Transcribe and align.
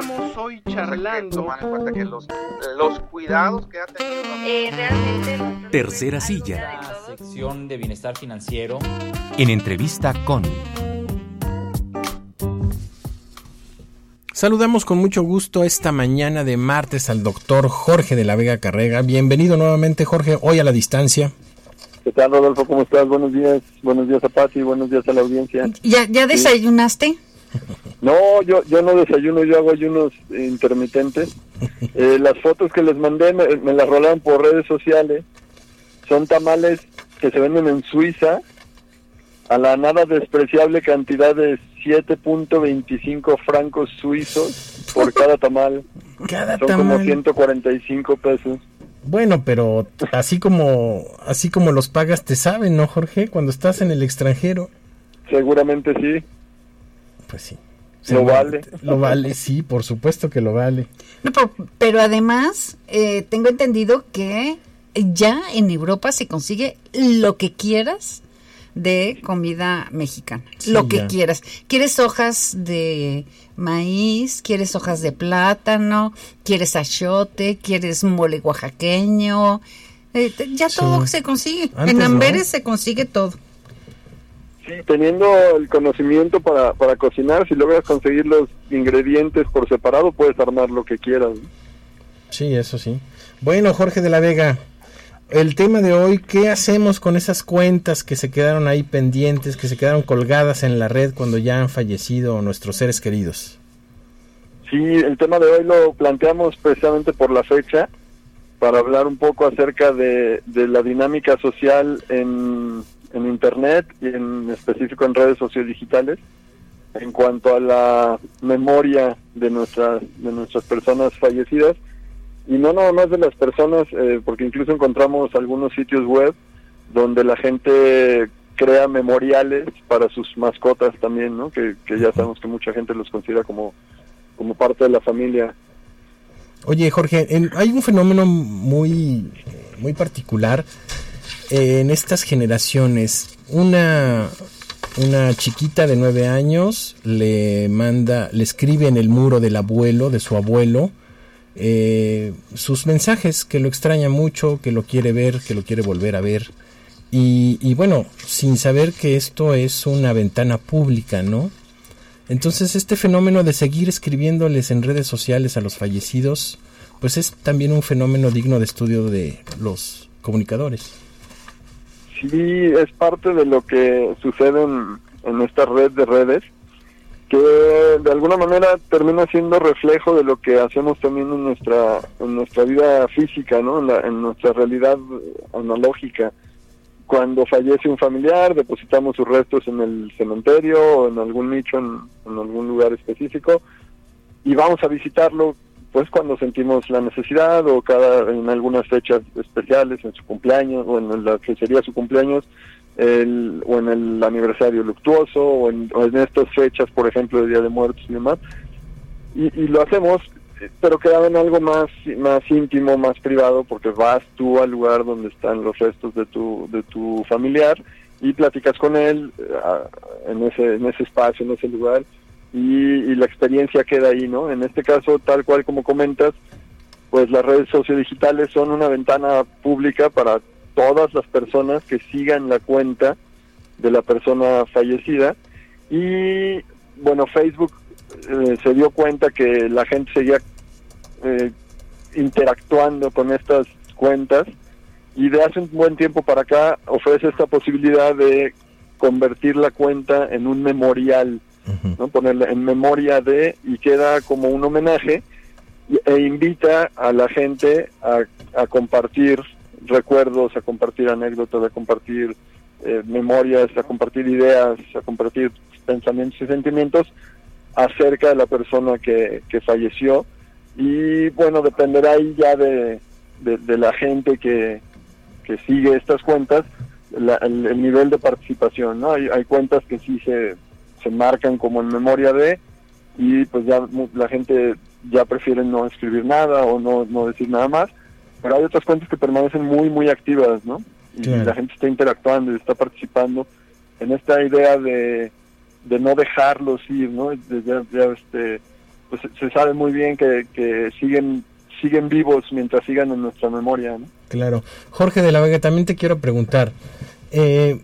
Estamos 0.00 0.34
hoy 0.38 0.62
charlando. 0.66 1.36
Tomar 1.36 1.62
en 1.62 1.68
cuenta 1.68 1.92
que 1.92 2.04
los, 2.06 2.26
los 2.78 3.00
cuidados 3.10 3.66
que 3.66 3.80
ha 3.80 3.86
tenido. 3.86 4.22
Eh, 4.46 4.70
realmente. 4.74 5.68
Tercera 5.70 6.22
silla. 6.22 6.80
La 6.80 7.16
sección 7.16 7.68
de 7.68 7.76
bienestar 7.76 8.16
financiero. 8.16 8.78
En 9.36 9.50
entrevista 9.50 10.14
con. 10.24 10.42
Saludamos 14.32 14.86
con 14.86 14.96
mucho 14.96 15.22
gusto 15.22 15.64
esta 15.64 15.92
mañana 15.92 16.44
de 16.44 16.56
martes 16.56 17.10
al 17.10 17.22
doctor 17.22 17.68
Jorge 17.68 18.16
de 18.16 18.24
la 18.24 18.36
Vega 18.36 18.56
Carrega. 18.56 19.02
Bienvenido 19.02 19.58
nuevamente, 19.58 20.06
Jorge, 20.06 20.38
hoy 20.40 20.58
a 20.60 20.64
la 20.64 20.72
distancia. 20.72 21.32
¿Qué 22.04 22.12
tal, 22.12 22.30
Rodolfo? 22.30 22.64
¿Cómo 22.64 22.82
estás? 22.82 23.06
Buenos 23.06 23.34
días. 23.34 23.60
Buenos 23.82 24.08
días 24.08 24.24
a 24.24 24.30
Pati, 24.30 24.62
buenos 24.62 24.88
días 24.90 25.06
a 25.06 25.12
la 25.12 25.20
audiencia. 25.20 25.70
¿Ya, 25.82 26.06
ya 26.08 26.26
desayunaste? 26.26 27.18
No, 28.00 28.40
yo, 28.42 28.62
yo 28.64 28.80
no 28.82 28.94
desayuno, 28.94 29.44
yo 29.44 29.58
hago 29.58 29.72
ayunos 29.72 30.12
intermitentes. 30.30 31.36
Eh, 31.94 32.18
las 32.18 32.38
fotos 32.38 32.72
que 32.72 32.82
les 32.82 32.96
mandé 32.96 33.34
me, 33.34 33.56
me 33.56 33.74
las 33.74 33.86
rolaron 33.86 34.20
por 34.20 34.42
redes 34.42 34.66
sociales. 34.66 35.24
Son 36.08 36.26
tamales 36.26 36.80
que 37.20 37.30
se 37.30 37.38
venden 37.38 37.68
en 37.68 37.82
Suiza 37.82 38.40
a 39.50 39.58
la 39.58 39.76
nada 39.76 40.06
despreciable 40.06 40.80
cantidad 40.80 41.34
de 41.34 41.58
7.25 41.84 43.38
francos 43.44 43.90
suizos 44.00 44.90
por 44.94 45.12
cada 45.14 45.36
tamal. 45.36 45.84
Cada 46.28 46.58
Son 46.58 46.68
tamal. 46.68 46.86
como 46.96 47.04
145 47.04 48.16
pesos. 48.16 48.58
Bueno, 49.02 49.42
pero 49.44 49.86
así 50.12 50.38
como 50.38 51.04
así 51.26 51.50
como 51.50 51.72
los 51.72 51.88
pagas 51.88 52.24
te 52.24 52.36
saben, 52.36 52.76
¿no, 52.76 52.86
Jorge? 52.86 53.28
Cuando 53.28 53.50
estás 53.50 53.80
en 53.82 53.90
el 53.90 54.02
extranjero. 54.02 54.70
Seguramente 55.28 55.92
sí. 55.94 56.24
Pues 57.26 57.42
sí. 57.42 57.58
Lo 58.08 58.24
vale. 58.24 58.62
Lo 58.82 58.98
vale, 58.98 59.34
sí, 59.34 59.62
por 59.62 59.84
supuesto 59.84 60.30
que 60.30 60.40
lo 60.40 60.52
vale. 60.54 60.86
No, 61.22 61.32
pero, 61.32 61.52
pero 61.78 62.00
además, 62.00 62.76
eh, 62.88 63.22
tengo 63.28 63.48
entendido 63.48 64.04
que 64.12 64.58
ya 64.94 65.42
en 65.54 65.70
Europa 65.70 66.10
se 66.12 66.26
consigue 66.26 66.76
lo 66.92 67.36
que 67.36 67.52
quieras 67.52 68.22
de 68.74 69.20
comida 69.22 69.88
mexicana. 69.90 70.44
Sí, 70.58 70.70
lo 70.70 70.88
que 70.88 70.96
ya. 70.98 71.06
quieras. 71.08 71.42
¿Quieres 71.68 71.98
hojas 71.98 72.54
de 72.56 73.26
maíz? 73.56 74.40
¿Quieres 74.42 74.74
hojas 74.76 75.02
de 75.02 75.12
plátano? 75.12 76.14
¿Quieres 76.44 76.76
achote? 76.76 77.58
¿Quieres 77.58 78.02
mole 78.04 78.40
oaxaqueño? 78.42 79.60
Eh, 80.14 80.32
ya 80.54 80.68
Sí. 80.70 80.76
todo 80.78 81.06
se 81.06 81.22
consigue. 81.22 81.70
Antes 81.76 81.90
en 81.92 81.98
no. 81.98 82.04
Amberes 82.06 82.48
se 82.48 82.62
consigue 82.62 83.04
todo. 83.04 83.34
Sí, 84.70 84.76
teniendo 84.86 85.26
el 85.56 85.68
conocimiento 85.68 86.38
para, 86.38 86.74
para 86.74 86.94
cocinar, 86.94 87.48
si 87.48 87.54
logras 87.56 87.82
conseguir 87.82 88.24
los 88.24 88.48
ingredientes 88.70 89.44
por 89.52 89.68
separado, 89.68 90.12
puedes 90.12 90.38
armar 90.38 90.70
lo 90.70 90.84
que 90.84 90.96
quieras. 90.96 91.38
Sí, 92.28 92.54
eso 92.54 92.78
sí. 92.78 93.00
Bueno, 93.40 93.74
Jorge 93.74 94.00
de 94.00 94.10
la 94.10 94.20
Vega, 94.20 94.58
el 95.28 95.56
tema 95.56 95.80
de 95.80 95.92
hoy, 95.92 96.18
¿qué 96.18 96.50
hacemos 96.50 97.00
con 97.00 97.16
esas 97.16 97.42
cuentas 97.42 98.04
que 98.04 98.14
se 98.14 98.30
quedaron 98.30 98.68
ahí 98.68 98.84
pendientes, 98.84 99.56
que 99.56 99.66
se 99.66 99.76
quedaron 99.76 100.02
colgadas 100.02 100.62
en 100.62 100.78
la 100.78 100.86
red 100.86 101.14
cuando 101.14 101.36
ya 101.38 101.60
han 101.60 101.68
fallecido 101.68 102.40
nuestros 102.40 102.76
seres 102.76 103.00
queridos? 103.00 103.58
Sí, 104.70 104.76
el 104.76 105.18
tema 105.18 105.40
de 105.40 105.46
hoy 105.46 105.64
lo 105.64 105.94
planteamos 105.94 106.56
precisamente 106.58 107.12
por 107.12 107.32
la 107.32 107.42
fecha, 107.42 107.88
para 108.60 108.78
hablar 108.78 109.08
un 109.08 109.16
poco 109.16 109.46
acerca 109.48 109.90
de, 109.90 110.42
de 110.46 110.68
la 110.68 110.82
dinámica 110.82 111.36
social 111.38 112.04
en, 112.08 112.84
en 113.12 113.26
Internet 113.26 113.86
y 114.00 114.06
en 114.08 114.50
específico 114.50 115.04
en 115.04 115.14
redes 115.14 115.38
sociodigitales 115.38 116.18
en 116.94 117.12
cuanto 117.12 117.54
a 117.54 117.60
la 117.60 118.18
memoria 118.42 119.16
de 119.34 119.50
nuestras, 119.50 120.02
de 120.18 120.32
nuestras 120.32 120.64
personas 120.64 121.12
fallecidas. 121.14 121.76
Y 122.48 122.54
no 122.54 122.72
nada 122.72 122.92
más 122.92 123.08
de 123.10 123.18
las 123.18 123.34
personas, 123.34 123.86
eh, 123.92 124.20
porque 124.24 124.44
incluso 124.44 124.72
encontramos 124.72 125.32
algunos 125.34 125.72
sitios 125.72 126.04
web 126.04 126.34
donde 126.92 127.22
la 127.22 127.36
gente 127.36 128.28
crea 128.56 128.88
memoriales 128.88 129.68
para 129.86 130.08
sus 130.08 130.36
mascotas 130.36 130.92
también, 131.00 131.36
¿no? 131.36 131.50
Que, 131.50 131.76
ya 131.88 132.12
sabemos 132.12 132.40
que 132.40 132.48
mucha 132.48 132.72
gente 132.72 132.92
los 132.94 133.08
considera 133.08 133.44
como, 133.44 133.72
como 134.36 134.54
parte 134.54 134.84
de 134.84 134.90
la 134.90 135.00
familia. 135.00 135.54
Oye, 136.66 136.90
Jorge, 136.90 137.34
en- 137.36 137.50
hay 137.54 137.70
un 137.70 137.82
fenómeno 137.82 138.26
muy, 138.26 139.30
muy 139.78 139.92
particular 139.92 140.64
en 141.50 141.90
estas 141.90 142.22
generaciones. 142.22 143.30
Una, 143.48 144.30
una 144.96 145.34
chiquita 145.34 145.86
de 145.86 145.96
nueve 145.96 146.28
años 146.28 146.96
le 147.04 147.68
manda, 147.68 148.30
le 148.32 148.44
escribe 148.44 148.86
en 148.86 148.96
el 148.96 149.08
muro 149.08 149.40
del 149.40 149.56
abuelo, 149.56 150.10
de 150.10 150.20
su 150.20 150.36
abuelo, 150.36 150.90
eh, 151.56 152.32
sus 152.54 152.86
mensajes, 152.86 153.44
que 153.44 153.60
lo 153.60 153.68
extraña 153.68 154.08
mucho, 154.08 154.60
que 154.62 154.72
lo 154.72 154.84
quiere 154.84 155.12
ver, 155.12 155.40
que 155.40 155.54
lo 155.54 155.64
quiere 155.64 155.82
volver 155.82 156.16
a 156.16 156.20
ver. 156.20 156.50
Y, 157.10 157.58
y 157.60 157.74
bueno, 157.74 158.06
sin 158.24 158.56
saber 158.56 158.92
que 158.92 159.16
esto 159.16 159.54
es 159.54 159.86
una 159.86 160.12
ventana 160.12 160.58
pública, 160.58 161.22
¿no? 161.22 161.50
Entonces 162.28 162.76
este 162.76 162.94
fenómeno 162.94 163.42
de 163.42 163.52
seguir 163.52 163.88
escribiéndoles 163.88 164.70
en 164.70 164.84
redes 164.84 165.08
sociales 165.08 165.56
a 165.56 165.60
los 165.60 165.74
fallecidos, 165.74 166.58
pues 167.00 167.16
es 167.16 167.32
también 167.32 167.72
un 167.72 167.82
fenómeno 167.82 168.30
digno 168.30 168.60
de 168.60 168.66
estudio 168.66 169.06
de 169.06 169.40
los 169.60 170.08
comunicadores. 170.22 170.92
Sí, 172.20 172.64
es 172.66 172.90
parte 172.92 173.32
de 173.32 173.46
lo 173.46 173.62
que 173.62 174.14
sucede 174.20 174.62
en, 174.62 174.98
en 175.24 175.40
esta 175.42 175.64
red 175.64 175.90
de 175.92 176.04
redes, 176.04 176.42
que 177.28 177.38
de 177.38 178.10
alguna 178.10 178.36
manera 178.36 178.76
termina 178.90 179.24
siendo 179.26 179.58
reflejo 179.58 180.14
de 180.14 180.24
lo 180.24 180.36
que 180.36 180.58
hacemos 180.58 180.98
también 180.98 181.32
en 181.32 181.44
nuestra 181.44 182.00
en 182.18 182.34
nuestra 182.34 182.64
vida 182.64 183.06
física, 183.08 183.62
¿no? 183.62 183.78
En, 183.78 183.86
la- 183.86 184.00
en 184.00 184.20
nuestra 184.20 184.52
realidad 184.52 184.98
analógica. 185.54 186.32
Cuando 187.06 187.44
fallece 187.46 187.88
un 187.88 187.98
familiar, 187.98 188.54
depositamos 188.54 189.16
sus 189.16 189.26
restos 189.26 189.66
en 189.66 189.80
el 189.80 190.12
cementerio 190.16 190.78
o 190.80 191.08
en 191.08 191.18
algún 191.18 191.50
nicho, 191.50 191.78
en, 191.78 191.98
en 192.26 192.38
algún 192.38 192.68
lugar 192.68 192.92
específico, 192.92 193.62
y 194.44 194.54
vamos 194.54 194.82
a 194.82 194.88
visitarlo 194.88 195.54
pues 195.92 196.08
cuando 196.10 196.36
sentimos 196.36 196.88
la 196.88 197.00
necesidad 197.00 197.66
o 197.66 197.82
cada 197.82 198.30
en 198.30 198.48
algunas 198.48 198.86
fechas 198.86 199.22
especiales 199.34 200.04
en 200.04 200.12
su 200.14 200.24
cumpleaños 200.24 200.86
o 200.86 200.98
en 200.98 201.24
la 201.24 201.38
que 201.38 201.56
sería 201.56 201.82
su 201.82 201.92
cumpleaños 201.92 202.44
el, 202.96 203.62
o 203.66 203.78
en 203.78 203.88
el 203.88 204.22
aniversario 204.22 204.82
luctuoso 204.82 205.44
o 205.44 205.70
en, 205.70 205.90
estas 206.16 206.48
fechas 206.54 206.90
por 206.90 207.08
ejemplo 207.08 207.42
de 207.42 207.48
Día 207.48 207.60
de 207.60 207.68
Muertos 207.68 208.04
y 208.08 208.12
demás 208.12 208.38
y, 209.34 209.46
y 209.60 209.66
lo 209.68 209.82
hacemos 209.82 210.22
pero 210.80 210.98
queda 210.98 211.26
en 211.26 211.36
algo 211.36 211.60
más 211.60 211.88
más 212.18 212.42
íntimo 212.50 212.96
más 212.96 213.18
privado 213.18 213.64
porque 213.64 213.90
vas 213.90 214.22
tú 214.36 214.60
al 214.60 214.70
lugar 214.70 215.04
donde 215.04 215.28
están 215.28 215.64
los 215.64 215.76
restos 215.78 216.14
de 216.14 216.26
tu 216.26 216.68
de 216.70 216.82
tu 216.84 217.24
familiar 217.28 217.82
y 218.20 218.32
platicas 218.32 218.76
con 218.78 218.96
él 218.96 219.32
eh, 219.38 220.28
en 220.28 220.42
ese 220.44 220.74
en 220.74 220.86
ese 220.86 221.02
espacio 221.02 221.44
en 221.46 221.52
ese 221.52 221.68
lugar 221.68 222.04
y, 222.52 222.58
y 222.58 223.14
la 223.14 223.26
experiencia 223.26 223.84
queda 223.84 224.08
ahí, 224.08 224.28
¿no? 224.28 224.50
En 224.50 224.62
este 224.62 224.82
caso, 224.82 225.18
tal 225.18 225.44
cual 225.44 225.64
como 225.64 225.82
comentas, 225.82 226.32
pues 227.10 227.30
las 227.30 227.44
redes 227.44 227.68
sociodigitales 227.68 228.50
son 228.50 228.70
una 228.70 228.88
ventana 228.88 229.44
pública 229.62 230.10
para 230.10 230.40
todas 230.74 231.12
las 231.12 231.26
personas 231.26 231.82
que 231.84 231.98
sigan 231.98 232.48
la 232.48 232.58
cuenta 232.60 233.16
de 233.78 233.90
la 233.90 234.02
persona 234.02 234.64
fallecida 234.66 235.34
y 235.90 236.60
bueno, 236.96 237.26
Facebook 237.26 237.72
eh, 238.28 238.56
se 238.62 238.74
dio 238.74 238.90
cuenta 238.90 239.30
que 239.30 239.68
la 239.68 239.84
gente 239.86 240.12
seguía 240.12 240.38
eh, 241.24 241.50
interactuando 242.14 243.10
con 243.10 243.32
estas 243.32 243.66
cuentas 243.96 244.46
y 245.16 245.28
de 245.28 245.42
hace 245.42 245.60
un 245.60 245.70
buen 245.72 245.96
tiempo 245.96 246.22
para 246.22 246.42
acá 246.42 246.78
ofrece 246.86 247.28
esta 247.28 247.46
posibilidad 247.46 248.14
de 248.14 248.54
convertir 248.98 249.56
la 249.56 249.70
cuenta 249.70 250.28
en 250.30 250.46
un 250.46 250.62
memorial 250.62 251.40
¿no? 251.98 252.08
ponerle 252.08 252.46
en 252.50 252.64
memoria 252.64 253.20
de 253.20 253.56
y 253.64 253.78
queda 253.78 254.20
como 254.20 254.48
un 254.48 254.62
homenaje 254.64 255.22
e 256.04 256.18
invita 256.20 256.90
a 256.96 257.12
la 257.12 257.28
gente 257.28 257.90
a, 258.02 258.66
compartir 258.66 259.40
recuerdos, 259.86 260.56
a 260.56 260.60
compartir 260.60 261.08
anécdotas, 261.08 261.64
a 261.64 261.70
compartir 261.70 262.36
eh, 262.84 263.02
memorias, 263.06 263.68
a 263.76 263.82
compartir 263.82 264.26
ideas, 264.28 264.78
a 264.94 265.00
compartir 265.00 265.50
pensamientos 265.86 266.40
y 266.42 266.46
sentimientos 266.46 267.12
acerca 267.74 268.28
de 268.28 268.36
la 268.36 268.46
persona 268.46 268.98
que, 268.98 269.42
que 269.48 269.60
falleció 269.60 270.24
y 270.76 271.28
bueno, 271.30 271.62
dependerá 271.62 272.12
ahí 272.12 272.34
ya 272.38 272.54
de, 272.56 273.00
de, 273.40 273.58
de 273.58 273.78
la 273.78 273.92
gente 273.92 274.38
que, 274.38 274.80
que 275.44 275.56
sigue 275.66 275.96
estas 275.96 276.22
cuentas, 276.22 276.64
la- 277.18 277.36
el, 277.42 277.66
el 277.66 277.82
nivel 277.82 278.10
de 278.10 278.18
participación, 278.18 279.00
¿no? 279.00 279.12
Hay, 279.12 279.28
hay 279.32 279.44
cuentas 279.44 279.82
que 279.88 279.98
sí 279.98 280.20
se, 280.24 280.54
se 281.02 281.10
marcan 281.10 281.58
como 281.58 281.80
en 281.80 281.88
memoria 281.88 282.32
de 282.32 282.58
y 283.18 283.44
pues 283.46 283.66
ya 283.66 283.80
la 284.14 284.28
gente 284.28 284.74
ya 285.10 285.24
prefiere 285.24 285.64
no 285.64 285.86
escribir 285.86 286.24
nada 286.24 286.62
o 286.64 286.78
no, 286.78 287.04
no 287.08 287.26
decir 287.26 287.48
nada 287.48 287.68
más, 287.68 287.90
pero 288.42 288.56
hay 288.56 288.64
otras 288.64 288.84
cuentas 288.84 289.08
que 289.08 289.16
permanecen 289.16 289.62
muy, 289.64 289.90
muy 289.90 290.08
activas, 290.08 290.64
¿no? 290.64 290.82
Y 291.16 291.22
Claro. 291.22 291.44
la 291.44 291.54
gente 291.54 291.74
está 291.74 291.88
interactuando 291.88 292.52
y 292.52 292.56
está 292.56 292.74
participando 292.74 293.46
en 293.98 294.12
esta 294.12 294.42
idea 294.42 294.78
de, 294.78 295.30
de 295.84 295.98
no 295.98 296.14
dejarlos 296.14 296.80
ir, 296.88 297.10
¿no? 297.10 297.30
De 297.30 297.62
ya, 297.62 297.82
ya, 297.92 298.04
este, 298.12 298.60
pues 299.10 299.20
se 299.38 299.50
sabe 299.50 299.74
muy 299.74 299.92
bien 299.92 300.16
que, 300.16 300.46
que 300.52 300.90
siguen 300.98 301.44
siguen 301.80 302.08
vivos 302.10 302.44
mientras 302.52 302.84
sigan 302.84 303.10
en 303.10 303.22
nuestra 303.22 303.48
memoria. 303.48 303.96
¿no? 303.98 304.06
Claro. 304.28 304.62
Jorge 304.90 305.22
de 305.22 305.32
la 305.32 305.40
Vega, 305.40 305.58
también 305.60 305.86
te 305.86 305.96
quiero 305.96 306.18
preguntar, 306.18 306.72
eh, 307.32 307.80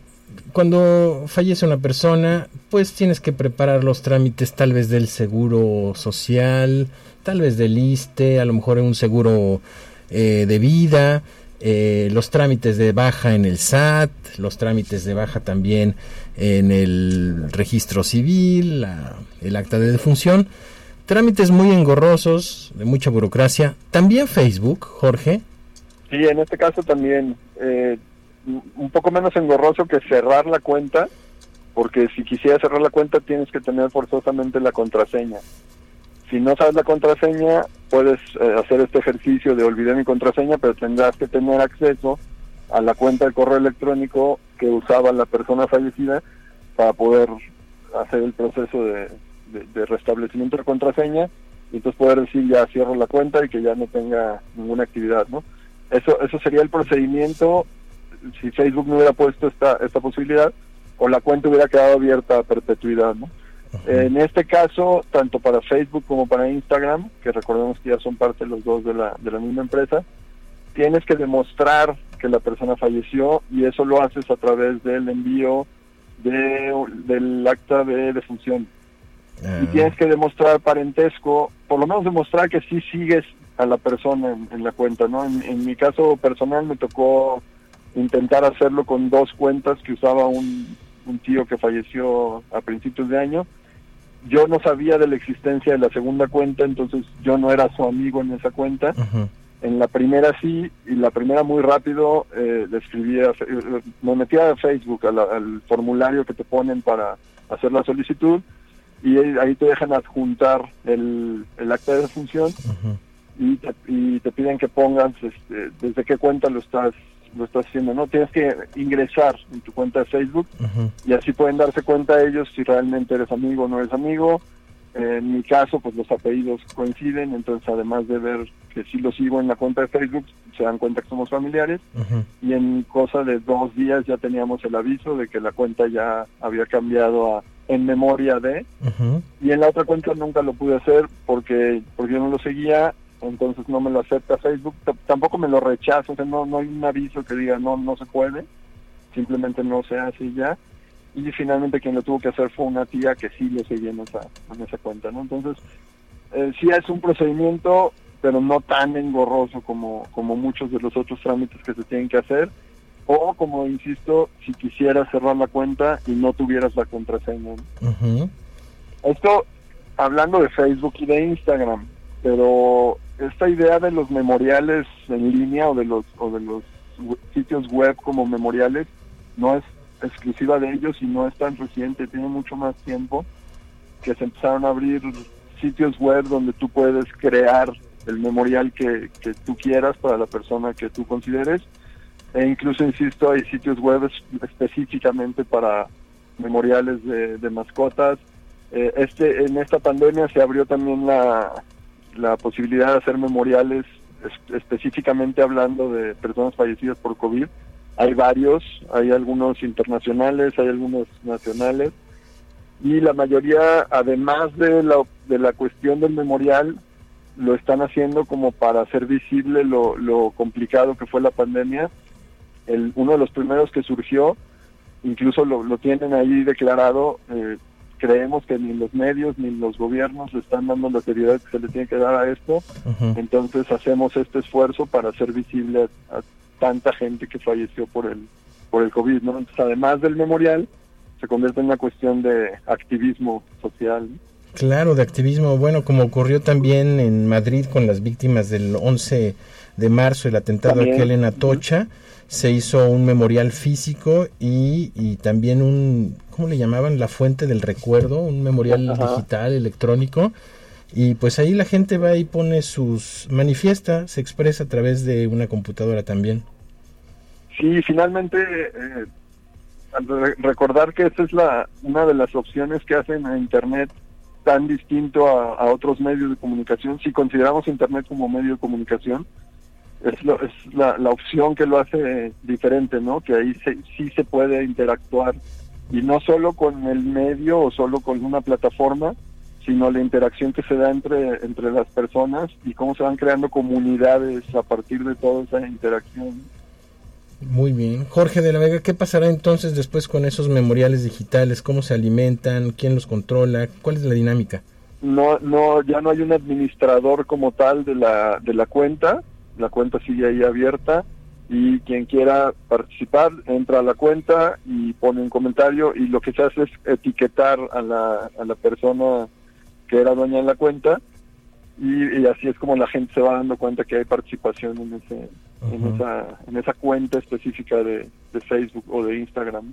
cuando 0.52 1.24
fallece 1.26 1.66
una 1.66 1.76
persona, 1.78 2.48
pues 2.70 2.92
tienes 2.92 3.20
que 3.20 3.32
preparar 3.32 3.84
los 3.84 4.02
trámites 4.02 4.52
tal 4.54 4.72
vez 4.72 4.88
del 4.88 5.08
seguro 5.08 5.92
social, 5.94 6.88
tal 7.22 7.40
vez 7.40 7.56
del 7.56 7.76
ISTE, 7.78 8.40
a 8.40 8.44
lo 8.44 8.52
mejor 8.52 8.78
un 8.78 8.94
seguro 8.94 9.60
eh, 10.10 10.44
de 10.46 10.58
vida, 10.58 11.22
eh, 11.60 12.08
los 12.12 12.30
trámites 12.30 12.76
de 12.78 12.92
baja 12.92 13.34
en 13.34 13.44
el 13.44 13.58
SAT, 13.58 14.10
los 14.38 14.56
trámites 14.58 15.04
de 15.04 15.14
baja 15.14 15.40
también 15.40 15.94
en 16.36 16.70
el 16.70 17.46
registro 17.50 18.04
civil, 18.04 18.82
la- 18.82 19.16
el 19.42 19.56
acta 19.56 19.78
de 19.78 19.90
defunción. 19.90 20.48
Trámites 21.06 21.50
muy 21.50 21.70
engorrosos, 21.70 22.72
de 22.74 22.84
mucha 22.84 23.10
burocracia. 23.10 23.74
También 23.90 24.26
Facebook, 24.28 24.84
Jorge. 24.84 25.40
Sí, 26.10 26.16
en 26.16 26.38
este 26.40 26.56
caso 26.58 26.82
también 26.82 27.36
eh, 27.60 27.96
un 28.46 28.90
poco 28.90 29.10
menos 29.10 29.34
engorroso 29.36 29.86
que 29.86 29.98
cerrar 30.08 30.46
la 30.46 30.60
cuenta, 30.60 31.08
porque 31.74 32.08
si 32.14 32.24
quisieras 32.24 32.60
cerrar 32.60 32.80
la 32.80 32.90
cuenta 32.90 33.20
tienes 33.20 33.50
que 33.50 33.60
tener 33.60 33.90
forzosamente 33.90 34.60
la 34.60 34.72
contraseña. 34.72 35.38
Si 36.30 36.40
no 36.40 36.54
sabes 36.56 36.74
la 36.74 36.82
contraseña, 36.84 37.64
puedes 37.90 38.18
eh, 38.40 38.54
hacer 38.58 38.80
este 38.80 38.98
ejercicio 38.98 39.54
de 39.54 39.64
olvidar 39.64 39.94
mi 39.96 40.04
contraseña, 40.04 40.58
pero 40.58 40.74
tendrás 40.74 41.12
que 41.16 41.28
tener 41.28 41.60
acceso 41.60 42.18
a 42.70 42.80
la 42.80 42.94
cuenta 42.94 43.26
de 43.26 43.32
correo 43.32 43.58
electrónico 43.58 44.40
que 44.58 44.66
usaba 44.66 45.12
la 45.12 45.26
persona 45.26 45.66
fallecida 45.68 46.22
para 46.74 46.92
poder 46.92 47.28
hacer 48.00 48.22
el 48.22 48.32
proceso 48.32 48.84
de, 48.84 49.08
de- 49.52 49.66
de 49.72 49.86
restablecimiento 49.86 50.56
de 50.56 50.64
contraseña 50.64 51.28
y 51.72 51.76
entonces 51.76 51.98
poder 51.98 52.20
decir 52.22 52.48
ya 52.48 52.66
cierro 52.66 52.94
la 52.94 53.06
cuenta 53.06 53.44
y 53.44 53.48
que 53.48 53.62
ya 53.62 53.74
no 53.74 53.86
tenga 53.86 54.40
ninguna 54.56 54.82
actividad, 54.84 55.26
¿no? 55.28 55.44
Eso, 55.90 56.20
eso 56.20 56.38
sería 56.40 56.62
el 56.62 56.70
procedimiento 56.70 57.66
si 58.40 58.50
Facebook 58.50 58.86
no 58.86 58.96
hubiera 58.96 59.12
puesto 59.12 59.48
esta, 59.48 59.78
esta 59.84 60.00
posibilidad 60.00 60.52
o 60.98 61.08
la 61.08 61.20
cuenta 61.20 61.48
hubiera 61.48 61.68
quedado 61.68 61.94
abierta 61.94 62.38
a 62.38 62.42
perpetuidad, 62.42 63.14
¿no? 63.14 63.28
En 63.86 64.16
este 64.16 64.44
caso, 64.44 65.04
tanto 65.10 65.38
para 65.38 65.60
Facebook 65.60 66.04
como 66.06 66.26
para 66.26 66.48
Instagram, 66.48 67.10
que 67.22 67.30
recordemos 67.32 67.78
que 67.80 67.90
ya 67.90 67.98
son 67.98 68.16
parte 68.16 68.46
los 68.46 68.64
dos 68.64 68.84
de 68.84 68.94
la, 68.94 69.14
de 69.20 69.30
la 69.30 69.38
misma 69.38 69.62
empresa, 69.62 70.02
tienes 70.74 71.04
que 71.04 71.16
demostrar 71.16 71.96
que 72.18 72.28
la 72.28 72.38
persona 72.38 72.76
falleció 72.76 73.42
y 73.50 73.64
eso 73.64 73.84
lo 73.84 74.00
haces 74.00 74.30
a 74.30 74.36
través 74.36 74.82
del 74.82 75.08
envío 75.08 75.66
de, 76.24 76.72
del 77.04 77.46
acta 77.46 77.84
de 77.84 78.14
defunción. 78.14 78.66
Ah, 79.44 79.60
Y 79.62 79.66
tienes 79.66 79.94
que 79.96 80.06
demostrar 80.06 80.60
parentesco, 80.60 81.52
por 81.68 81.78
lo 81.78 81.86
menos 81.86 82.04
demostrar 82.04 82.48
que 82.48 82.60
sí 82.62 82.80
sigues 82.90 83.24
a 83.58 83.66
la 83.66 83.76
persona 83.76 84.32
en, 84.32 84.48
en 84.52 84.64
la 84.64 84.72
cuenta, 84.72 85.08
¿no? 85.08 85.24
En, 85.24 85.42
en 85.42 85.66
mi 85.66 85.76
caso 85.76 86.16
personal 86.16 86.64
me 86.64 86.76
tocó 86.76 87.42
intentar 87.96 88.44
hacerlo 88.44 88.84
con 88.84 89.10
dos 89.10 89.32
cuentas 89.32 89.78
que 89.82 89.94
usaba 89.94 90.26
un, 90.26 90.76
un 91.06 91.18
tío 91.18 91.44
que 91.46 91.56
falleció 91.58 92.42
a 92.52 92.60
principios 92.60 93.08
de 93.08 93.18
año. 93.18 93.46
Yo 94.28 94.46
no 94.48 94.60
sabía 94.60 94.98
de 94.98 95.06
la 95.08 95.16
existencia 95.16 95.72
de 95.72 95.78
la 95.78 95.88
segunda 95.88 96.26
cuenta, 96.26 96.64
entonces 96.64 97.04
yo 97.22 97.38
no 97.38 97.50
era 97.50 97.68
su 97.74 97.84
amigo 97.84 98.20
en 98.20 98.32
esa 98.32 98.50
cuenta. 98.50 98.94
En 99.62 99.78
la 99.78 99.86
primera 99.88 100.32
sí, 100.40 100.70
y 100.84 100.94
la 100.94 101.10
primera 101.10 101.42
muy 101.42 101.62
rápido 101.62 102.26
eh, 102.36 102.66
le 102.70 102.78
escribí 102.78 103.20
a 103.20 103.30
eh, 103.30 103.82
me 104.02 104.14
metí 104.14 104.36
a 104.36 104.54
Facebook, 104.56 105.06
a 105.06 105.12
la- 105.12 105.22
al 105.32 105.62
formulario 105.66 106.24
que 106.24 106.34
te 106.34 106.44
ponen 106.44 106.82
para 106.82 107.16
hacer 107.48 107.72
la 107.72 107.82
solicitud, 107.84 108.40
y 109.02 109.16
ahí 109.18 109.54
te 109.54 109.66
dejan 109.66 109.92
adjuntar 109.92 110.60
el, 110.84 111.46
el 111.56 111.72
acta 111.72 111.94
de 111.94 112.02
defunción 112.02 112.54
Ujú. 112.64 112.98
y 113.38 113.56
te, 113.56 113.74
y 113.86 114.20
te 114.20 114.32
piden 114.32 114.58
que 114.58 114.68
pongas 114.68 115.12
este, 115.22 115.70
desde 115.80 116.04
qué 116.04 116.16
cuenta 116.18 116.50
lo 116.50 116.58
estás 116.60 116.92
lo 117.36 117.44
estás 117.44 117.66
haciendo, 117.66 117.94
¿no? 117.94 118.06
Tienes 118.06 118.30
que 118.30 118.54
ingresar 118.76 119.36
en 119.52 119.60
tu 119.60 119.72
cuenta 119.72 120.00
de 120.00 120.06
Facebook 120.06 120.46
y 121.04 121.12
así 121.12 121.32
pueden 121.32 121.56
darse 121.56 121.82
cuenta 121.82 122.22
ellos 122.22 122.48
si 122.54 122.62
realmente 122.62 123.14
eres 123.14 123.30
amigo 123.30 123.64
o 123.64 123.68
no 123.68 123.80
eres 123.80 123.92
amigo. 123.92 124.40
Eh, 124.94 125.18
en 125.18 125.34
mi 125.34 125.42
caso, 125.42 125.78
pues 125.78 125.94
los 125.94 126.10
apellidos 126.10 126.62
coinciden, 126.74 127.34
entonces 127.34 127.68
además 127.68 128.08
de 128.08 128.18
ver 128.18 128.48
que 128.72 128.82
sí 128.84 128.98
lo 128.98 129.12
sigo 129.12 129.40
en 129.40 129.48
la 129.48 129.56
cuenta 129.56 129.82
de 129.82 129.88
Facebook, 129.88 130.24
se 130.56 130.64
dan 130.64 130.78
cuenta 130.78 131.02
que 131.02 131.08
somos 131.08 131.28
familiares. 131.28 131.80
Y 132.40 132.54
en 132.54 132.82
cosa 132.84 133.22
de 133.22 133.38
dos 133.40 133.74
días 133.74 134.06
ya 134.06 134.16
teníamos 134.16 134.64
el 134.64 134.74
aviso 134.74 135.16
de 135.16 135.28
que 135.28 135.40
la 135.40 135.52
cuenta 135.52 135.86
ya 135.88 136.24
había 136.40 136.64
cambiado 136.64 137.36
a 137.36 137.42
en 137.68 137.84
memoria 137.84 138.38
de. 138.38 138.64
Y 139.40 139.50
en 139.50 139.60
la 139.60 139.68
otra 139.68 139.84
cuenta 139.84 140.14
nunca 140.14 140.42
lo 140.42 140.52
pude 140.52 140.76
hacer 140.76 141.06
porque 141.26 141.82
porque 141.96 142.14
yo 142.14 142.20
no 142.20 142.28
lo 142.28 142.38
seguía 142.38 142.94
entonces 143.22 143.68
no 143.68 143.80
me 143.80 143.90
lo 143.90 144.00
acepta 144.00 144.36
Facebook 144.36 144.74
tampoco 145.06 145.38
me 145.38 145.48
lo 145.48 145.58
rechaza 145.58 146.12
o 146.12 146.16
sea 146.16 146.24
no 146.24 146.44
no 146.44 146.58
hay 146.58 146.68
un 146.68 146.84
aviso 146.84 147.24
que 147.24 147.34
diga 147.34 147.58
no 147.58 147.76
no 147.76 147.96
se 147.96 148.06
puede 148.06 148.44
simplemente 149.14 149.64
no 149.64 149.82
se 149.82 149.98
hace 149.98 150.24
y 150.24 150.34
ya. 150.34 150.58
Y 151.14 151.32
finalmente 151.32 151.80
quien 151.80 151.94
lo 151.94 152.02
tuvo 152.02 152.20
que 152.20 152.28
hacer 152.28 152.50
fue 152.50 152.66
una 152.66 152.84
tía 152.84 153.14
que 153.14 153.30
sí 153.30 153.48
lo 153.48 153.64
seguía 153.64 153.90
en 153.90 154.00
esa 154.00 154.20
en 154.54 154.62
esa 154.62 154.76
cuenta 154.78 155.10
no 155.10 155.22
entonces 155.22 155.56
eh, 156.32 156.52
sí 156.60 156.68
es 156.68 156.88
un 156.90 157.00
procedimiento 157.00 157.92
pero 158.20 158.40
no 158.40 158.60
tan 158.60 158.96
engorroso 158.96 159.60
como 159.60 160.04
como 160.12 160.36
muchos 160.36 160.70
de 160.70 160.80
los 160.80 160.96
otros 160.96 161.20
trámites 161.20 161.62
que 161.62 161.74
se 161.74 161.84
tienen 161.84 162.08
que 162.08 162.18
hacer. 162.18 162.50
O 163.06 163.34
como 163.34 163.66
insisto 163.66 164.28
si 164.44 164.52
quisieras 164.52 165.08
cerrar 165.12 165.36
la 165.36 165.46
cuenta 165.46 166.00
y 166.08 166.10
no 166.10 166.32
tuvieras 166.32 166.74
la 166.74 166.84
contraseña. 166.86 167.54
Esto 169.04 169.46
hablando 169.96 170.40
de 170.40 170.48
Facebook 170.48 170.94
y 170.98 171.06
de 171.06 171.24
Instagram, 171.24 171.86
pero 172.22 172.98
esta 173.18 173.48
idea 173.48 173.78
de 173.78 173.90
los 173.90 174.10
memoriales 174.10 174.86
en 175.08 175.30
línea 175.32 175.68
o 175.68 175.74
de 175.74 175.84
los 175.84 176.04
o 176.18 176.30
de 176.30 176.40
los 176.40 176.62
sitios 177.34 177.66
web 177.68 177.96
como 177.96 178.26
memoriales 178.26 178.86
no 179.36 179.56
es 179.56 179.64
exclusiva 180.02 180.58
de 180.58 180.72
ellos 180.72 180.96
y 181.00 181.06
no 181.06 181.26
es 181.26 181.34
tan 181.36 181.56
reciente, 181.56 182.06
tiene 182.06 182.28
mucho 182.28 182.56
más 182.56 182.74
tiempo 182.84 183.24
que 184.02 184.14
se 184.14 184.24
empezaron 184.24 184.64
a 184.64 184.68
abrir 184.68 185.02
sitios 185.60 185.98
web 185.98 186.24
donde 186.24 186.52
tú 186.52 186.68
puedes 186.68 187.04
crear 187.14 187.70
el 188.06 188.18
memorial 188.18 188.72
que, 188.72 189.10
que 189.20 189.34
tú 189.34 189.56
quieras 189.56 189.96
para 189.96 190.16
la 190.18 190.26
persona 190.26 190.74
que 190.74 190.88
tú 190.90 191.06
consideres. 191.06 191.62
E 192.34 192.46
incluso 192.46 192.84
insisto 192.84 193.30
hay 193.30 193.42
sitios 193.46 193.78
web 193.80 194.04
es- 194.04 194.42
específicamente 194.42 195.44
para 195.44 195.86
memoriales 196.38 197.02
de, 197.04 197.38
de 197.38 197.50
mascotas. 197.50 198.18
Eh, 198.72 198.92
este 198.96 199.44
en 199.44 199.56
esta 199.56 199.78
pandemia 199.78 200.28
se 200.28 200.42
abrió 200.42 200.66
también 200.66 201.06
la, 201.06 201.52
la 202.18 202.36
posibilidad 202.36 202.92
de 202.92 202.98
hacer 202.98 203.18
memoriales 203.18 203.84
es- 204.24 204.54
específicamente 204.54 205.42
hablando 205.42 205.92
de 205.92 206.14
personas 206.14 206.54
fallecidas 206.54 206.96
por 206.98 207.16
COVID. 207.16 207.46
Hay 207.98 208.14
varios, 208.14 208.62
hay 208.92 209.10
algunos 209.10 209.62
internacionales, 209.62 210.52
hay 210.58 210.68
algunos 210.68 211.06
nacionales 211.22 211.92
y 212.82 213.00
la 213.00 213.14
mayoría, 213.14 213.86
además 213.90 214.54
de 214.56 214.82
la, 214.82 214.96
de 215.28 215.38
la 215.38 215.52
cuestión 215.52 216.00
del 216.00 216.12
memorial, 216.12 216.76
lo 217.38 217.54
están 217.54 217.80
haciendo 217.82 218.24
como 218.24 218.52
para 218.52 218.82
hacer 218.82 219.06
visible 219.06 219.64
lo, 219.64 219.96
lo 219.96 220.30
complicado 220.30 220.94
que 220.96 221.06
fue 221.06 221.20
la 221.20 221.30
pandemia. 221.30 221.90
El, 222.66 222.92
uno 222.96 223.12
de 223.12 223.18
los 223.18 223.30
primeros 223.30 223.70
que 223.70 223.82
surgió, 223.82 224.36
incluso 225.04 225.44
lo, 225.44 225.62
lo 225.62 225.78
tienen 225.78 226.12
ahí 226.12 226.44
declarado, 226.44 227.18
eh, 227.30 227.56
creemos 227.98 228.44
que 228.46 228.58
ni 228.58 228.72
los 228.74 228.92
medios 228.94 229.38
ni 229.38 229.50
los 229.50 229.78
gobiernos 229.78 230.32
le 230.32 230.40
están 230.40 230.66
dando 230.66 230.90
la 230.90 231.00
seriedad 231.00 231.40
que 231.40 231.50
se 231.50 231.58
le 231.58 231.68
tiene 231.68 231.86
que 231.86 231.96
dar 231.96 232.14
a 232.14 232.30
esto, 232.30 232.62
entonces 233.16 233.70
hacemos 233.70 234.16
este 234.16 234.40
esfuerzo 234.40 234.86
para 234.86 235.10
hacer 235.10 235.32
visible 235.32 235.88
a, 236.10 236.18
a 236.18 236.22
tanta 236.58 236.92
gente 236.92 237.26
que 237.26 237.38
falleció 237.38 237.86
por 237.86 238.06
el 238.06 238.26
por 238.70 238.82
el 238.82 238.90
COVID, 238.90 239.22
¿no? 239.22 239.38
Entonces, 239.38 239.58
además 239.58 240.00
del 240.00 240.16
memorial, 240.16 240.68
se 241.20 241.26
convierte 241.26 241.60
en 241.60 241.66
una 241.66 241.76
cuestión 241.76 242.22
de 242.22 242.50
activismo 242.66 243.42
social. 243.62 244.08
Claro, 244.54 244.94
de 244.94 245.02
activismo, 245.02 245.56
bueno, 245.58 245.84
como 245.84 246.02
ocurrió 246.02 246.40
también 246.40 246.98
en 246.98 247.26
Madrid 247.28 247.66
con 247.66 247.86
las 247.86 248.02
víctimas 248.02 248.48
del 248.48 248.76
11 248.76 249.34
de 249.76 249.88
marzo, 249.88 250.28
el 250.28 250.36
atentado 250.36 250.76
También. 250.76 250.96
aquel 250.96 251.10
en 251.10 251.24
Atocha, 251.24 251.88
se 252.28 252.50
hizo 252.50 252.88
un 252.88 253.04
memorial 253.04 253.52
físico 253.52 254.26
y, 254.40 254.92
y 254.94 255.16
también 255.16 255.62
un, 255.62 256.16
¿cómo 256.30 256.48
le 256.48 256.58
llamaban? 256.58 256.98
La 256.98 257.08
fuente 257.08 257.46
del 257.46 257.62
recuerdo, 257.62 258.20
un 258.20 258.42
memorial 258.42 258.90
Ajá. 258.90 259.10
digital, 259.10 259.52
electrónico. 259.52 260.32
Y 260.92 261.14
pues 261.14 261.38
ahí 261.38 261.52
la 261.52 261.64
gente 261.64 261.98
va 261.98 262.16
y 262.16 262.24
pone 262.24 262.62
sus, 262.62 263.28
manifiesta, 263.30 264.08
se 264.08 264.20
expresa 264.20 264.64
a 264.64 264.68
través 264.68 265.04
de 265.04 265.26
una 265.26 265.46
computadora 265.46 266.02
también. 266.02 266.42
Sí, 267.58 267.80
finalmente 267.82 268.38
eh, 268.38 269.06
recordar 270.38 270.94
que 270.94 271.06
esta 271.06 271.22
es 271.22 271.32
la 271.32 271.68
una 271.82 272.06
de 272.06 272.14
las 272.14 272.34
opciones 272.34 272.84
que 272.84 272.94
hacen 272.94 273.26
a 273.26 273.38
Internet 273.38 273.90
tan 274.44 274.68
distinto 274.68 275.26
a, 275.26 275.54
a 275.54 275.64
otros 275.72 276.00
medios 276.00 276.30
de 276.30 276.36
comunicación. 276.36 277.00
Si 277.00 277.12
consideramos 277.12 277.66
Internet 277.66 278.06
como 278.08 278.28
medio 278.28 278.52
de 278.52 278.58
comunicación, 278.58 279.26
es, 280.10 280.22
lo- 280.24 280.40
es 280.42 280.52
la, 280.74 280.96
la 280.98 281.10
opción 281.10 281.54
que 281.54 281.66
lo 281.66 281.78
hace 281.78 282.32
diferente, 282.42 283.00
¿no? 283.00 283.20
Que 283.20 283.34
ahí 283.34 283.54
se- 283.64 283.78
sí 283.96 284.10
se 284.10 284.24
puede 284.24 284.64
interactuar 284.64 285.34
y 285.90 286.02
no 286.02 286.20
solo 286.20 286.52
con 286.52 286.86
el 286.86 287.00
medio 287.00 287.60
o 287.60 287.70
solo 287.70 288.00
con 288.00 288.24
una 288.24 288.40
plataforma, 288.40 289.14
sino 289.64 289.90
la 289.90 290.00
interacción 290.00 290.52
que 290.52 290.62
se 290.62 290.76
da 290.76 290.90
entre, 290.90 291.44
entre 291.44 291.70
las 291.72 291.86
personas 291.88 292.50
y 292.64 292.72
cómo 292.74 292.94
se 292.94 293.02
van 293.02 293.16
creando 293.16 293.48
comunidades 293.48 294.42
a 294.54 294.62
partir 294.62 295.02
de 295.04 295.14
toda 295.16 295.42
esa 295.44 295.66
interacción. 295.66 296.40
Muy 297.40 297.72
bien. 297.72 298.06
Jorge 298.08 298.40
de 298.40 298.52
la 298.52 298.58
Vega, 298.58 298.80
¿qué 298.80 298.94
pasará 298.94 299.28
entonces 299.28 299.76
después 299.76 300.08
con 300.08 300.24
esos 300.24 300.48
memoriales 300.48 301.04
digitales? 301.04 301.62
¿Cómo 301.62 301.82
se 301.82 301.94
alimentan? 301.94 302.70
¿Quién 302.70 302.94
los 302.94 303.06
controla? 303.06 303.68
¿Cuál 303.82 303.96
es 303.96 304.02
la 304.04 304.14
dinámica? 304.14 304.62
No, 305.02 305.38
no, 305.40 305.82
ya 305.82 306.00
no 306.00 306.10
hay 306.10 306.20
un 306.22 306.32
administrador 306.32 307.26
como 307.26 307.52
tal 307.52 307.84
de 307.84 307.94
la, 307.94 308.38
de 308.42 308.54
la 308.54 308.64
cuenta. 308.66 309.22
La 309.58 309.68
cuenta 309.68 309.98
sigue 310.00 310.26
ahí 310.26 310.42
abierta 310.42 311.04
y 311.48 311.78
quien 311.80 312.06
quiera 312.06 312.52
participar 312.68 313.32
entra 313.46 313.78
a 313.78 313.82
la 313.82 313.94
cuenta 313.94 314.58
y 314.64 314.92
pone 314.94 315.20
un 315.20 315.30
comentario 315.30 315.94
y 315.94 316.08
lo 316.08 316.20
que 316.20 316.32
se 316.32 316.42
hace 316.42 316.62
es 316.62 316.70
etiquetar 316.84 317.58
a 317.72 317.82
la, 317.82 318.30
a 318.38 318.44
la 318.44 318.54
persona 318.56 319.28
que 319.88 320.00
era 320.00 320.14
dueña 320.14 320.38
de 320.38 320.42
la 320.42 320.56
cuenta 320.56 321.00
y, 321.78 322.20
y 322.20 322.26
así 322.26 322.48
es 322.48 322.58
como 322.58 322.74
la 322.74 322.88
gente 322.88 323.14
se 323.14 323.20
va 323.20 323.34
dando 323.34 323.56
cuenta 323.56 323.84
que 323.84 323.96
hay 323.96 324.04
participación 324.04 324.78
en 324.78 324.94
ese 324.94 325.28
en 325.72 325.94
esa 325.94 326.38
en 326.46 326.56
esa 326.56 326.72
cuenta 326.74 327.18
específica 327.18 327.76
de, 327.76 328.08
de 328.32 328.40
Facebook 328.40 328.84
o 328.88 329.04
de 329.04 329.18
Instagram. 329.18 329.72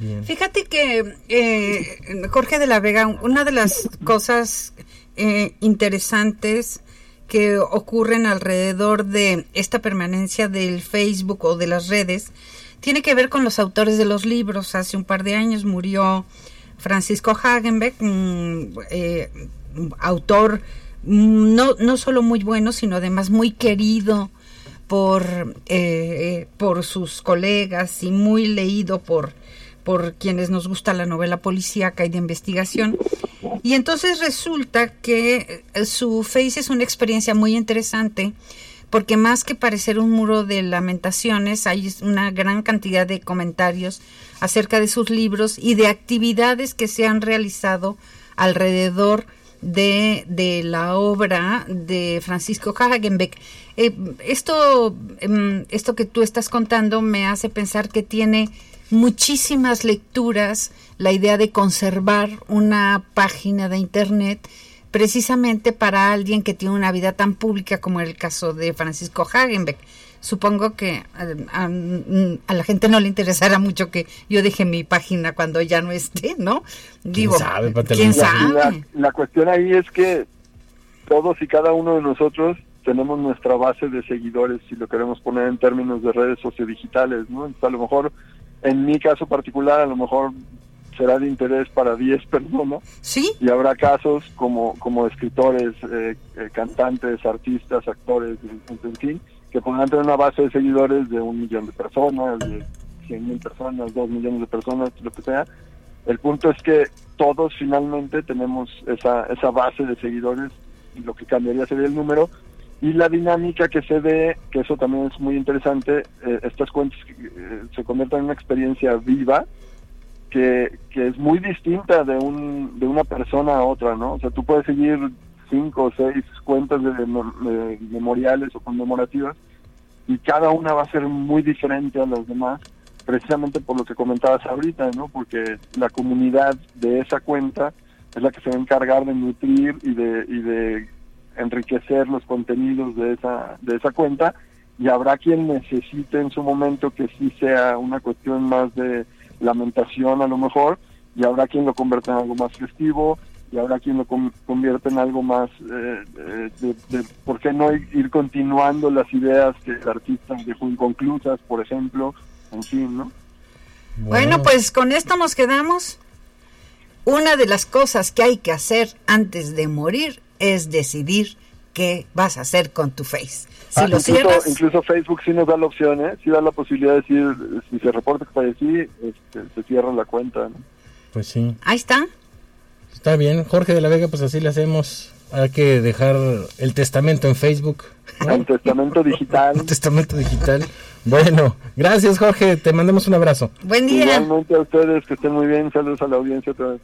Bien. 0.00 0.22
Fíjate 0.24 0.64
que 0.64 1.14
eh, 1.28 2.28
Jorge 2.30 2.58
de 2.58 2.66
la 2.66 2.78
Vega, 2.78 3.08
una 3.22 3.44
de 3.44 3.52
las 3.52 3.88
cosas 4.04 4.74
eh, 5.16 5.54
interesantes 5.60 6.82
que 7.30 7.60
ocurren 7.60 8.26
alrededor 8.26 9.06
de 9.06 9.46
esta 9.54 9.78
permanencia 9.78 10.48
del 10.48 10.82
Facebook 10.82 11.44
o 11.44 11.56
de 11.56 11.68
las 11.68 11.86
redes 11.86 12.32
tiene 12.80 13.02
que 13.02 13.14
ver 13.14 13.28
con 13.28 13.44
los 13.44 13.60
autores 13.60 13.98
de 13.98 14.04
los 14.04 14.26
libros. 14.26 14.74
Hace 14.74 14.96
un 14.96 15.04
par 15.04 15.22
de 15.22 15.36
años 15.36 15.64
murió 15.64 16.24
Francisco 16.76 17.30
Hagenbeck, 17.30 17.94
eh, 18.90 19.30
autor 20.00 20.60
no, 21.04 21.76
no 21.78 21.96
solo 21.96 22.22
muy 22.22 22.42
bueno, 22.42 22.72
sino 22.72 22.96
además 22.96 23.30
muy 23.30 23.52
querido 23.52 24.30
por, 24.88 25.54
eh, 25.66 26.48
por 26.56 26.82
sus 26.82 27.22
colegas 27.22 28.02
y 28.02 28.10
muy 28.10 28.48
leído 28.48 29.00
por, 29.00 29.34
por 29.84 30.14
quienes 30.14 30.50
nos 30.50 30.68
gusta 30.68 30.92
la 30.94 31.06
novela 31.06 31.38
policíaca 31.38 32.04
y 32.04 32.08
de 32.08 32.18
investigación. 32.18 32.98
Y 33.62 33.74
entonces 33.74 34.20
resulta 34.20 34.92
que 34.92 35.64
eh, 35.74 35.84
su 35.84 36.22
Face 36.22 36.60
es 36.60 36.70
una 36.70 36.84
experiencia 36.84 37.34
muy 37.34 37.56
interesante 37.56 38.32
porque 38.90 39.16
más 39.16 39.44
que 39.44 39.54
parecer 39.54 39.98
un 39.98 40.10
muro 40.10 40.44
de 40.44 40.62
lamentaciones, 40.62 41.66
hay 41.66 41.92
una 42.02 42.32
gran 42.32 42.62
cantidad 42.62 43.06
de 43.06 43.20
comentarios 43.20 44.02
acerca 44.40 44.80
de 44.80 44.88
sus 44.88 45.10
libros 45.10 45.58
y 45.58 45.74
de 45.74 45.86
actividades 45.86 46.74
que 46.74 46.88
se 46.88 47.06
han 47.06 47.20
realizado 47.20 47.96
alrededor 48.36 49.26
de, 49.62 50.24
de 50.26 50.62
la 50.64 50.96
obra 50.96 51.64
de 51.68 52.20
Francisco 52.22 52.74
Hagenbeck. 52.76 53.38
Eh, 53.76 53.94
esto, 54.26 54.96
em, 55.20 55.66
esto 55.68 55.94
que 55.94 56.04
tú 56.04 56.22
estás 56.22 56.48
contando 56.48 57.00
me 57.00 57.26
hace 57.26 57.48
pensar 57.48 57.90
que 57.90 58.02
tiene 58.02 58.48
muchísimas 58.90 59.84
lecturas 59.84 60.72
la 60.98 61.12
idea 61.12 61.38
de 61.38 61.50
conservar 61.50 62.30
una 62.48 63.04
página 63.14 63.68
de 63.68 63.78
internet 63.78 64.48
precisamente 64.90 65.72
para 65.72 66.12
alguien 66.12 66.42
que 66.42 66.54
tiene 66.54 66.74
una 66.74 66.92
vida 66.92 67.12
tan 67.12 67.34
pública 67.34 67.80
como 67.80 68.00
el 68.00 68.16
caso 68.16 68.52
de 68.52 68.72
Francisco 68.74 69.26
Hagenbeck. 69.32 69.78
Supongo 70.20 70.74
que 70.74 70.96
eh, 71.18 71.46
a, 71.52 71.64
a 71.64 72.54
la 72.54 72.64
gente 72.64 72.88
no 72.88 73.00
le 73.00 73.08
interesará 73.08 73.58
mucho 73.58 73.90
que 73.90 74.06
yo 74.28 74.42
deje 74.42 74.64
mi 74.66 74.84
página 74.84 75.32
cuando 75.32 75.62
ya 75.62 75.80
no 75.80 75.92
esté, 75.92 76.34
¿no? 76.36 76.62
Digo, 77.02 77.38
sabe, 77.38 77.70
Pati 77.70 77.94
¿quién 77.94 78.12
Alonso? 78.12 78.52
La, 78.52 78.62
sabe? 78.64 78.84
la 78.92 79.12
cuestión 79.12 79.48
ahí 79.48 79.72
es 79.72 79.90
que 79.90 80.26
todos 81.08 81.40
y 81.40 81.46
cada 81.46 81.72
uno 81.72 81.94
de 81.94 82.02
nosotros 82.02 82.58
tenemos 82.84 83.18
nuestra 83.18 83.56
base 83.56 83.88
de 83.88 84.02
seguidores, 84.02 84.60
si 84.68 84.76
lo 84.76 84.88
queremos 84.88 85.20
poner 85.20 85.48
en 85.48 85.58
términos 85.58 86.02
de 86.02 86.12
redes 86.12 86.38
sociodigitales, 86.40 87.30
¿no? 87.30 87.46
Entonces, 87.46 87.64
a 87.64 87.70
lo 87.70 87.78
mejor, 87.78 88.12
en 88.62 88.84
mi 88.84 88.98
caso 88.98 89.26
particular, 89.26 89.80
a 89.80 89.86
lo 89.86 89.96
mejor 89.96 90.32
será 90.96 91.18
de 91.18 91.28
interés 91.28 91.68
para 91.70 91.96
10 91.96 92.26
personas 92.26 92.82
Sí, 93.00 93.32
y 93.40 93.48
habrá 93.48 93.74
casos 93.74 94.24
como, 94.36 94.74
como 94.78 95.06
escritores, 95.06 95.74
eh, 95.90 96.16
eh, 96.36 96.50
cantantes, 96.52 97.24
artistas, 97.24 97.86
actores, 97.88 98.38
en, 98.68 98.96
fin, 98.96 99.20
que 99.50 99.62
podrán 99.62 99.88
tener 99.88 100.04
una 100.04 100.16
base 100.16 100.42
de 100.42 100.50
seguidores 100.50 101.08
de 101.08 101.20
un 101.20 101.40
millón 101.40 101.66
de 101.66 101.72
personas, 101.72 102.38
de 102.40 102.64
100 103.06 103.28
mil 103.28 103.38
personas, 103.38 103.94
dos 103.94 104.08
millones 104.08 104.40
de 104.40 104.46
personas, 104.46 104.90
lo 105.00 105.10
que 105.10 105.22
sea. 105.22 105.44
El 106.06 106.18
punto 106.18 106.50
es 106.50 106.62
que 106.62 106.86
todos 107.16 107.54
finalmente 107.58 108.22
tenemos 108.22 108.70
esa, 108.86 109.24
esa 109.26 109.50
base 109.50 109.84
de 109.84 109.96
seguidores 109.96 110.50
y 110.94 111.00
lo 111.00 111.14
que 111.14 111.24
cambiaría 111.24 111.66
sería 111.66 111.86
el 111.86 111.94
número 111.94 112.28
y 112.82 112.92
la 112.94 113.08
dinámica 113.08 113.68
que 113.68 113.82
se 113.82 114.00
ve, 114.00 114.36
que 114.50 114.60
eso 114.60 114.76
también 114.76 115.10
es 115.12 115.20
muy 115.20 115.36
interesante, 115.36 116.02
eh, 116.24 116.40
estas 116.42 116.70
cuentas 116.70 116.98
eh, 117.08 117.62
se 117.74 117.84
convierten 117.84 118.20
en 118.20 118.24
una 118.26 118.34
experiencia 118.34 118.96
viva 118.96 119.44
que, 120.30 120.78
que 120.90 121.08
es 121.08 121.18
muy 121.18 121.38
distinta 121.40 122.04
de 122.04 122.16
un 122.16 122.78
de 122.78 122.86
una 122.86 123.04
persona 123.04 123.54
a 123.56 123.64
otra, 123.64 123.96
¿no? 123.96 124.14
O 124.14 124.18
sea, 124.20 124.30
tú 124.30 124.44
puedes 124.44 124.64
seguir 124.64 124.98
cinco 125.50 125.84
o 125.84 125.92
seis 125.96 126.24
cuentas 126.44 126.82
de, 126.82 126.90
mem- 126.90 127.38
de 127.40 127.78
memoriales 127.90 128.54
o 128.54 128.60
conmemorativas 128.60 129.36
y 130.06 130.16
cada 130.18 130.50
una 130.50 130.72
va 130.72 130.82
a 130.82 130.90
ser 130.90 131.02
muy 131.02 131.42
diferente 131.42 132.00
a 132.00 132.06
las 132.06 132.26
demás, 132.26 132.60
precisamente 133.04 133.60
por 133.60 133.76
lo 133.76 133.84
que 133.84 133.94
comentabas 133.94 134.44
ahorita, 134.46 134.90
¿no? 134.96 135.08
Porque 135.08 135.58
la 135.76 135.88
comunidad 135.90 136.56
de 136.76 137.00
esa 137.00 137.20
cuenta 137.20 137.72
es 138.14 138.22
la 138.22 138.30
que 138.30 138.40
se 138.40 138.50
va 138.50 138.56
a 138.56 138.60
encargar 138.60 139.04
de 139.04 139.14
nutrir 139.14 139.76
y 139.82 139.92
de 139.94 140.24
y 140.28 140.38
de 140.40 140.88
enriquecer 141.40 142.08
los 142.08 142.24
contenidos 142.24 142.94
de 142.96 143.14
esa 143.14 143.56
de 143.62 143.76
esa 143.76 143.90
cuenta 143.90 144.34
y 144.78 144.88
habrá 144.88 145.16
quien 145.18 145.48
necesite 145.48 146.20
en 146.20 146.30
su 146.30 146.42
momento 146.42 146.90
que 146.90 147.08
sí 147.18 147.32
sea 147.38 147.76
una 147.78 148.00
cuestión 148.00 148.44
más 148.44 148.74
de 148.74 149.04
lamentación 149.40 150.22
a 150.22 150.26
lo 150.26 150.36
mejor 150.38 150.78
y 151.16 151.24
habrá 151.24 151.46
quien 151.46 151.64
lo 151.66 151.74
convierta 151.74 152.12
en 152.12 152.18
algo 152.18 152.34
más 152.34 152.52
festivo 152.56 153.18
y 153.52 153.58
habrá 153.58 153.78
quien 153.80 153.98
lo 153.98 154.04
con- 154.04 154.32
convierte 154.46 154.88
en 154.90 154.98
algo 154.98 155.22
más 155.22 155.50
eh, 155.50 156.04
eh, 156.18 156.50
de, 156.60 156.74
de 156.98 157.04
por 157.24 157.40
qué 157.40 157.52
no 157.52 157.72
ir, 157.72 157.88
ir 157.92 158.08
continuando 158.10 158.90
las 158.90 159.12
ideas 159.12 159.56
que 159.64 159.72
el 159.72 159.88
artista 159.88 160.34
dejó 160.46 160.68
inconclusas 160.68 161.40
por 161.48 161.60
ejemplo 161.60 162.14
en 162.52 162.62
fin 162.62 162.96
no 162.96 163.10
Bueno, 163.98 164.42
pues 164.42 164.70
con 164.70 164.92
esto 164.92 165.16
nos 165.16 165.34
quedamos. 165.34 165.98
Una 167.04 167.36
de 167.36 167.46
las 167.46 167.66
cosas 167.66 168.12
que 168.12 168.22
hay 168.22 168.36
que 168.36 168.52
hacer 168.52 168.88
antes 169.06 169.56
de 169.56 169.66
morir 169.68 170.20
es 170.40 170.70
decidir 170.70 171.36
qué 171.72 172.06
vas 172.14 172.36
a 172.36 172.40
hacer 172.40 172.72
con 172.72 172.90
tu 172.90 173.04
face. 173.04 173.46
Si 173.68 173.80
Ah, 173.80 173.82
lo 173.86 173.98
incluso, 173.98 174.12
cierras, 174.12 174.46
incluso 174.48 174.82
Facebook 174.82 175.20
sí 175.24 175.30
nos 175.30 175.46
da 175.46 175.56
la 175.56 175.66
opción, 175.66 176.00
¿eh? 176.04 176.16
sí 176.24 176.30
da 176.30 176.40
la 176.40 176.50
posibilidad 176.50 176.94
de 176.94 177.00
decir, 177.02 177.62
si 177.70 177.78
se 177.78 177.92
reporta 177.92 178.24
que 178.24 178.32
fallecí, 178.32 178.78
este, 178.80 179.42
se 179.54 179.62
cierra 179.62 179.92
la 179.92 180.04
cuenta. 180.04 180.48
¿no? 180.48 180.56
Pues 181.12 181.28
sí. 181.28 181.54
ahí 181.62 181.76
está. 181.76 182.06
Está 182.92 183.16
bien. 183.16 183.44
Jorge 183.44 183.72
de 183.72 183.80
la 183.80 183.88
Vega, 183.88 184.08
pues 184.08 184.22
así 184.22 184.40
le 184.40 184.48
hacemos. 184.48 185.12
Hay 185.32 185.50
que 185.50 185.80
dejar 185.80 186.16
el 186.58 186.74
testamento 186.74 187.28
en 187.28 187.36
Facebook. 187.36 187.84
¿no? 188.26 188.34
El 188.34 188.44
testamento 188.44 189.04
digital. 189.04 189.56
Un 189.60 189.66
testamento 189.66 190.16
digital. 190.16 190.64
Bueno, 191.04 191.54
gracias 191.76 192.18
Jorge. 192.18 192.56
Te 192.56 192.72
mandamos 192.72 193.06
un 193.06 193.14
abrazo. 193.14 193.52
Buen 193.62 193.86
día. 193.86 194.16
Igualmente 194.16 194.54
a 194.56 194.60
ustedes, 194.60 195.06
que 195.06 195.14
estén 195.14 195.32
muy 195.32 195.46
bien. 195.46 195.70
Saludos 195.72 196.02
a 196.02 196.08
la 196.08 196.16
audiencia 196.16 196.50
otra 196.52 196.66
vez. 196.66 196.80